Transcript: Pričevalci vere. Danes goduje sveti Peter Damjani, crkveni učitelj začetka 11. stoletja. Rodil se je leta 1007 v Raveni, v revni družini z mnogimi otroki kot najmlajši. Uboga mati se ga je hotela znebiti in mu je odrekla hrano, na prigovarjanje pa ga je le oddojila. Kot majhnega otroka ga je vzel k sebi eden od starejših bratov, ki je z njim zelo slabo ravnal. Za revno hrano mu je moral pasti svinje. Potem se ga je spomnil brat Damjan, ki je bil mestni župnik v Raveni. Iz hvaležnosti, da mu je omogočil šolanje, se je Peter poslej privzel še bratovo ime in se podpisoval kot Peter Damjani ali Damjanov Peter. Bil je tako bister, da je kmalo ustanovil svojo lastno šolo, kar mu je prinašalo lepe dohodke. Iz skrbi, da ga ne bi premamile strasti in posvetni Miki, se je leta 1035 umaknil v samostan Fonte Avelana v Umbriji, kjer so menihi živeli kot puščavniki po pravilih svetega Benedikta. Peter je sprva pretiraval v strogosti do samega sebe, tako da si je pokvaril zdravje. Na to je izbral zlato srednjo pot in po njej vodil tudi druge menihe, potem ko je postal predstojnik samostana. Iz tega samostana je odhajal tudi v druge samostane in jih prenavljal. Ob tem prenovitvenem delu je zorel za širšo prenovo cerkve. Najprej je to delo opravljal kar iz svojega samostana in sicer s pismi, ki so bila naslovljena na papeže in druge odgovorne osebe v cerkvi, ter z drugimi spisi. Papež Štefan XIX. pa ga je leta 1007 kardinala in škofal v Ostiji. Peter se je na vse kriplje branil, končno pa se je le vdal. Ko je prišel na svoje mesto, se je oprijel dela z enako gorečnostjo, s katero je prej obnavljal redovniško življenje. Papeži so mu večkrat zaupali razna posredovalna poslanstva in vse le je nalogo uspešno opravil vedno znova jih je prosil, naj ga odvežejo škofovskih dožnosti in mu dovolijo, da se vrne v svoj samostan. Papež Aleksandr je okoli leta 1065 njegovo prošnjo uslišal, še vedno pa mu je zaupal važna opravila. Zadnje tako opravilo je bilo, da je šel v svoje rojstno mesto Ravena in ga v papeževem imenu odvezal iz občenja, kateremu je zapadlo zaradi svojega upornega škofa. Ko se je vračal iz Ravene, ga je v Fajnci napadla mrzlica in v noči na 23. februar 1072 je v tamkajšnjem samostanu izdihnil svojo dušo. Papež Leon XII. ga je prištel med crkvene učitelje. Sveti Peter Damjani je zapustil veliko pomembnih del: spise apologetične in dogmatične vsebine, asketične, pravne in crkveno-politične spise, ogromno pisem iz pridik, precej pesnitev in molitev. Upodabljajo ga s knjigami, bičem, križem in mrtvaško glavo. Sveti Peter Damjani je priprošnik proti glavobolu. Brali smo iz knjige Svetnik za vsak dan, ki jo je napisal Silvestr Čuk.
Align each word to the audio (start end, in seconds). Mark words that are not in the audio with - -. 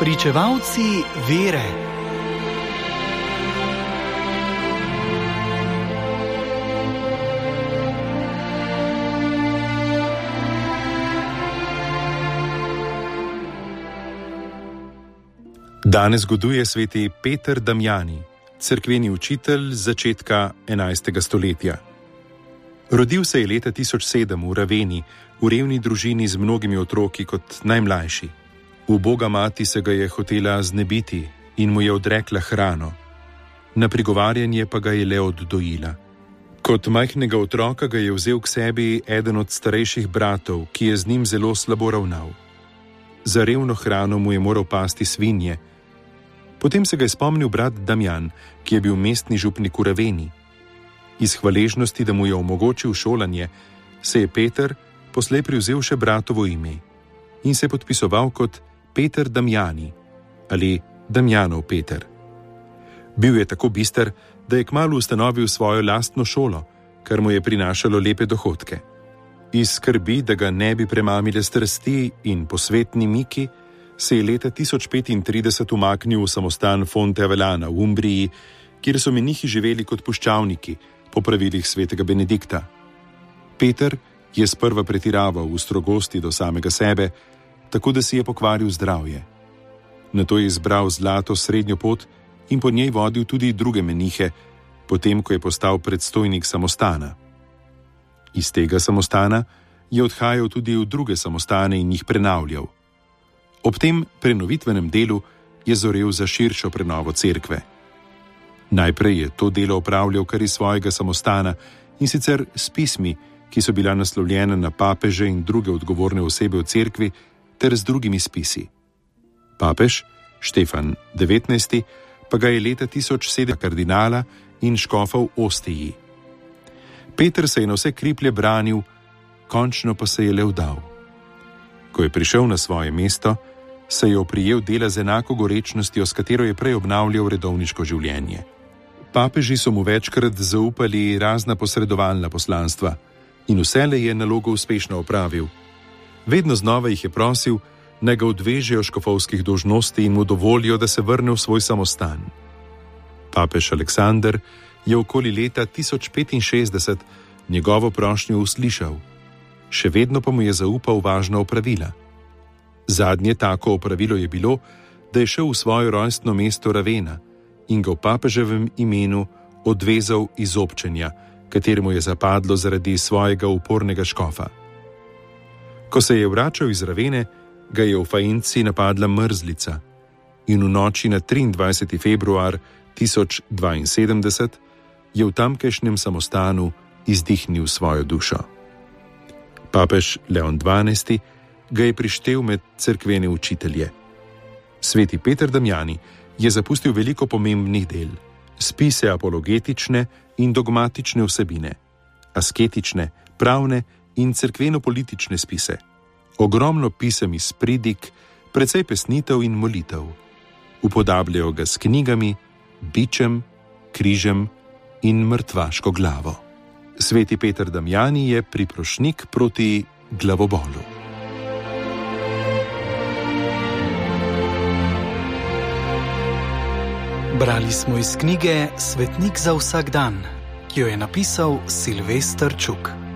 Pričevalci 0.00 1.02
vere. 1.28 1.62
Danes 15.84 16.26
goduje 16.26 16.66
sveti 16.66 17.10
Peter 17.22 17.60
Damjani, 17.60 18.22
crkveni 18.58 19.10
učitelj 19.10 19.72
začetka 19.72 20.50
11. 20.66 21.20
stoletja. 21.20 21.76
Rodil 22.90 23.24
se 23.24 23.40
je 23.40 23.46
leta 23.46 23.72
1007 23.72 24.50
v 24.50 24.54
Raveni, 24.54 25.02
v 25.40 25.48
revni 25.48 25.78
družini 25.78 26.28
z 26.28 26.36
mnogimi 26.36 26.76
otroki 26.76 27.24
kot 27.24 27.42
najmlajši. 27.64 28.47
Uboga 28.88 29.28
mati 29.28 29.64
se 29.64 29.80
ga 29.80 29.92
je 29.92 30.08
hotela 30.08 30.62
znebiti 30.62 31.28
in 31.56 31.70
mu 31.70 31.80
je 31.80 31.92
odrekla 31.92 32.40
hrano, 32.40 32.92
na 33.74 33.88
prigovarjanje 33.88 34.66
pa 34.66 34.78
ga 34.78 34.92
je 34.92 35.04
le 35.04 35.20
oddojila. 35.20 35.94
Kot 36.62 36.86
majhnega 36.86 37.38
otroka 37.38 37.86
ga 37.86 37.98
je 37.98 38.12
vzel 38.12 38.40
k 38.40 38.48
sebi 38.48 39.00
eden 39.06 39.36
od 39.36 39.50
starejših 39.50 40.08
bratov, 40.08 40.66
ki 40.72 40.86
je 40.86 40.96
z 40.96 41.06
njim 41.06 41.26
zelo 41.26 41.54
slabo 41.54 41.90
ravnal. 41.90 42.32
Za 43.24 43.44
revno 43.44 43.74
hrano 43.74 44.18
mu 44.18 44.32
je 44.32 44.38
moral 44.38 44.64
pasti 44.64 45.04
svinje. 45.04 45.56
Potem 46.58 46.84
se 46.84 46.96
ga 46.96 47.04
je 47.04 47.08
spomnil 47.08 47.48
brat 47.48 47.72
Damjan, 47.72 48.30
ki 48.64 48.74
je 48.74 48.80
bil 48.80 48.96
mestni 48.96 49.36
župnik 49.38 49.78
v 49.78 49.82
Raveni. 49.82 50.30
Iz 51.20 51.36
hvaležnosti, 51.36 52.04
da 52.04 52.12
mu 52.12 52.26
je 52.26 52.34
omogočil 52.34 52.94
šolanje, 52.94 53.48
se 54.02 54.20
je 54.20 54.28
Peter 54.28 54.74
poslej 55.12 55.42
privzel 55.42 55.82
še 55.82 55.96
bratovo 55.96 56.46
ime 56.46 56.78
in 57.44 57.54
se 57.54 57.68
podpisoval 57.68 58.30
kot 58.30 58.67
Peter 58.94 59.28
Damjani 59.28 59.92
ali 60.50 60.80
Damjanov 61.08 61.62
Peter. 61.62 62.04
Bil 63.16 63.38
je 63.38 63.44
tako 63.44 63.68
bister, 63.68 64.12
da 64.48 64.56
je 64.56 64.64
kmalo 64.64 64.96
ustanovil 64.96 65.48
svojo 65.48 65.82
lastno 65.82 66.24
šolo, 66.24 66.64
kar 67.04 67.20
mu 67.20 67.30
je 67.30 67.40
prinašalo 67.40 67.98
lepe 67.98 68.26
dohodke. 68.26 68.78
Iz 69.52 69.70
skrbi, 69.70 70.22
da 70.22 70.34
ga 70.34 70.50
ne 70.50 70.74
bi 70.74 70.86
premamile 70.86 71.42
strasti 71.42 72.10
in 72.24 72.46
posvetni 72.46 73.06
Miki, 73.06 73.48
se 73.96 74.16
je 74.16 74.22
leta 74.22 74.50
1035 74.50 75.74
umaknil 75.74 76.22
v 76.22 76.28
samostan 76.28 76.86
Fonte 76.86 77.22
Avelana 77.22 77.68
v 77.68 77.80
Umbriji, 77.82 78.30
kjer 78.80 79.00
so 79.00 79.12
menihi 79.12 79.48
živeli 79.48 79.84
kot 79.84 80.04
puščavniki 80.04 80.76
po 81.10 81.20
pravilih 81.20 81.66
svetega 81.66 82.04
Benedikta. 82.04 82.62
Peter 83.58 83.96
je 84.36 84.46
sprva 84.46 84.84
pretiraval 84.84 85.48
v 85.48 85.58
strogosti 85.58 86.20
do 86.20 86.30
samega 86.32 86.70
sebe, 86.70 87.10
tako 87.70 87.92
da 87.92 88.02
si 88.02 88.16
je 88.16 88.24
pokvaril 88.24 88.70
zdravje. 88.70 89.24
Na 90.12 90.24
to 90.24 90.38
je 90.38 90.46
izbral 90.46 90.90
zlato 90.90 91.36
srednjo 91.36 91.76
pot 91.76 92.06
in 92.48 92.60
po 92.60 92.70
njej 92.70 92.90
vodil 92.90 93.24
tudi 93.24 93.52
druge 93.52 93.82
menihe, 93.82 94.30
potem 94.88 95.22
ko 95.22 95.32
je 95.32 95.38
postal 95.38 95.78
predstojnik 95.78 96.44
samostana. 96.44 97.14
Iz 98.34 98.52
tega 98.52 98.80
samostana 98.80 99.44
je 99.90 100.04
odhajal 100.04 100.48
tudi 100.48 100.76
v 100.76 100.84
druge 100.84 101.16
samostane 101.16 101.80
in 101.80 101.92
jih 101.92 102.04
prenavljal. 102.04 102.66
Ob 103.62 103.78
tem 103.78 104.04
prenovitvenem 104.20 104.90
delu 104.90 105.20
je 105.66 105.74
zorel 105.74 106.12
za 106.12 106.26
širšo 106.26 106.70
prenovo 106.70 107.12
cerkve. 107.12 107.60
Najprej 108.70 109.20
je 109.20 109.28
to 109.36 109.50
delo 109.50 109.76
opravljal 109.76 110.24
kar 110.24 110.42
iz 110.42 110.52
svojega 110.52 110.90
samostana 110.90 111.54
in 112.00 112.08
sicer 112.08 112.44
s 112.54 112.70
pismi, 112.70 113.16
ki 113.50 113.60
so 113.60 113.72
bila 113.72 113.94
naslovljena 113.94 114.56
na 114.56 114.70
papeže 114.70 115.26
in 115.26 115.44
druge 115.44 115.70
odgovorne 115.70 116.22
osebe 116.22 116.58
v 116.58 116.64
cerkvi, 116.64 117.10
ter 117.58 117.76
z 117.76 117.84
drugimi 117.84 118.20
spisi. 118.20 118.68
Papež 119.58 120.04
Štefan 120.40 120.94
XIX. 121.14 121.82
pa 122.30 122.36
ga 122.38 122.48
je 122.48 122.60
leta 122.60 122.86
1007 122.86 123.56
kardinala 123.58 124.22
in 124.62 124.76
škofal 124.76 125.28
v 125.34 125.42
Ostiji. 125.42 125.92
Peter 127.16 127.48
se 127.48 127.60
je 127.60 127.66
na 127.66 127.74
vse 127.74 127.92
kriplje 127.92 128.30
branil, 128.30 128.82
končno 129.48 129.94
pa 129.94 130.06
se 130.06 130.24
je 130.24 130.32
le 130.32 130.44
vdal. 130.44 130.78
Ko 131.92 132.02
je 132.02 132.10
prišel 132.10 132.46
na 132.46 132.56
svoje 132.56 132.90
mesto, 132.90 133.36
se 133.88 134.08
je 134.08 134.18
oprijel 134.18 134.60
dela 134.60 134.88
z 134.88 135.00
enako 135.00 135.34
gorečnostjo, 135.34 136.06
s 136.06 136.12
katero 136.12 136.44
je 136.44 136.54
prej 136.54 136.74
obnavljal 136.74 137.28
redovniško 137.28 137.84
življenje. 137.84 138.44
Papeži 139.12 139.56
so 139.56 139.70
mu 139.70 139.82
večkrat 139.82 140.36
zaupali 140.36 141.18
razna 141.18 141.56
posredovalna 141.56 142.28
poslanstva 142.28 142.94
in 143.48 143.60
vse 143.60 143.86
le 143.86 144.02
je 144.02 144.14
nalogo 144.14 144.52
uspešno 144.52 144.98
opravil 144.98 145.48
vedno 146.28 146.54
znova 146.54 146.92
jih 146.92 147.04
je 147.04 147.10
prosil, 147.10 147.58
naj 148.00 148.16
ga 148.16 148.26
odvežejo 148.26 148.82
škofovskih 148.82 149.42
dožnosti 149.44 150.04
in 150.04 150.12
mu 150.12 150.24
dovolijo, 150.24 150.76
da 150.76 150.86
se 150.86 151.02
vrne 151.02 151.32
v 151.32 151.40
svoj 151.40 151.60
samostan. 151.60 152.20
Papež 153.34 153.72
Aleksandr 153.72 154.38
je 154.86 154.96
okoli 154.96 155.32
leta 155.32 155.66
1065 155.66 156.96
njegovo 157.48 157.90
prošnjo 157.90 158.38
uslišal, 158.38 158.96
še 159.70 159.88
vedno 159.88 160.20
pa 160.20 160.30
mu 160.30 160.42
je 160.42 160.52
zaupal 160.52 161.00
važna 161.00 161.40
opravila. 161.40 161.92
Zadnje 162.86 163.34
tako 163.34 163.74
opravilo 163.74 164.16
je 164.16 164.28
bilo, 164.28 164.58
da 165.12 165.20
je 165.20 165.26
šel 165.26 165.50
v 165.50 165.56
svoje 165.56 165.90
rojstno 165.90 166.34
mesto 166.34 166.72
Ravena 166.72 167.18
in 167.68 167.82
ga 167.82 167.92
v 167.92 168.00
papeževem 168.00 168.68
imenu 168.76 169.26
odvezal 169.64 170.28
iz 170.36 170.56
občenja, 170.56 171.10
kateremu 171.48 171.92
je 171.92 172.00
zapadlo 172.00 172.56
zaradi 172.56 172.98
svojega 172.98 173.48
upornega 173.48 174.04
škofa. 174.04 174.67
Ko 175.90 176.00
se 176.00 176.18
je 176.18 176.28
vračal 176.28 176.70
iz 176.70 176.82
Ravene, 176.82 177.24
ga 177.72 177.82
je 177.82 177.96
v 177.96 178.04
Fajnci 178.04 178.62
napadla 178.62 179.08
mrzlica 179.08 179.80
in 180.46 180.64
v 180.64 180.68
noči 180.68 181.08
na 181.08 181.20
23. 181.20 182.00
februar 182.00 182.58
1072 182.96 184.48
je 185.14 185.24
v 185.24 185.32
tamkajšnjem 185.32 185.96
samostanu 185.98 186.72
izdihnil 187.06 187.66
svojo 187.66 188.04
dušo. 188.04 188.38
Papež 189.72 190.18
Leon 190.28 190.58
XII. 190.58 191.20
ga 191.70 191.84
je 191.84 191.92
prištel 191.92 192.42
med 192.42 192.60
crkvene 192.76 193.28
učitelje. 193.28 193.90
Sveti 194.80 195.18
Peter 195.18 195.50
Damjani 195.50 195.98
je 196.38 196.50
zapustil 196.50 196.92
veliko 196.92 197.26
pomembnih 197.26 197.88
del: 197.88 198.08
spise 198.58 199.10
apologetične 199.10 200.06
in 200.36 200.52
dogmatične 200.52 201.24
vsebine, 201.24 201.72
asketične, 202.34 203.10
pravne 203.38 203.82
in 204.18 204.34
crkveno-politične 204.34 205.38
spise, 205.38 205.78
ogromno 206.38 206.90
pisem 206.90 207.34
iz 207.34 207.52
pridik, 207.52 208.10
precej 208.52 208.84
pesnitev 208.84 209.42
in 209.42 209.54
molitev. 209.54 210.06
Upodabljajo 210.82 211.52
ga 211.52 211.66
s 211.66 211.78
knjigami, 211.78 212.34
bičem, 212.80 213.42
križem 213.92 214.48
in 215.02 215.24
mrtvaško 215.26 215.90
glavo. 215.90 216.36
Sveti 216.98 217.36
Peter 217.36 217.70
Damjani 217.70 218.30
je 218.30 218.42
priprošnik 218.42 219.26
proti 219.30 219.84
glavobolu. 220.10 220.82
Brali 227.38 227.72
smo 227.72 227.98
iz 227.98 228.16
knjige 228.16 228.66
Svetnik 228.76 229.38
za 229.38 229.54
vsak 229.54 229.90
dan, 229.90 230.22
ki 230.68 230.80
jo 230.80 230.86
je 230.86 230.96
napisal 230.96 231.58
Silvestr 231.66 232.56
Čuk. 232.58 233.07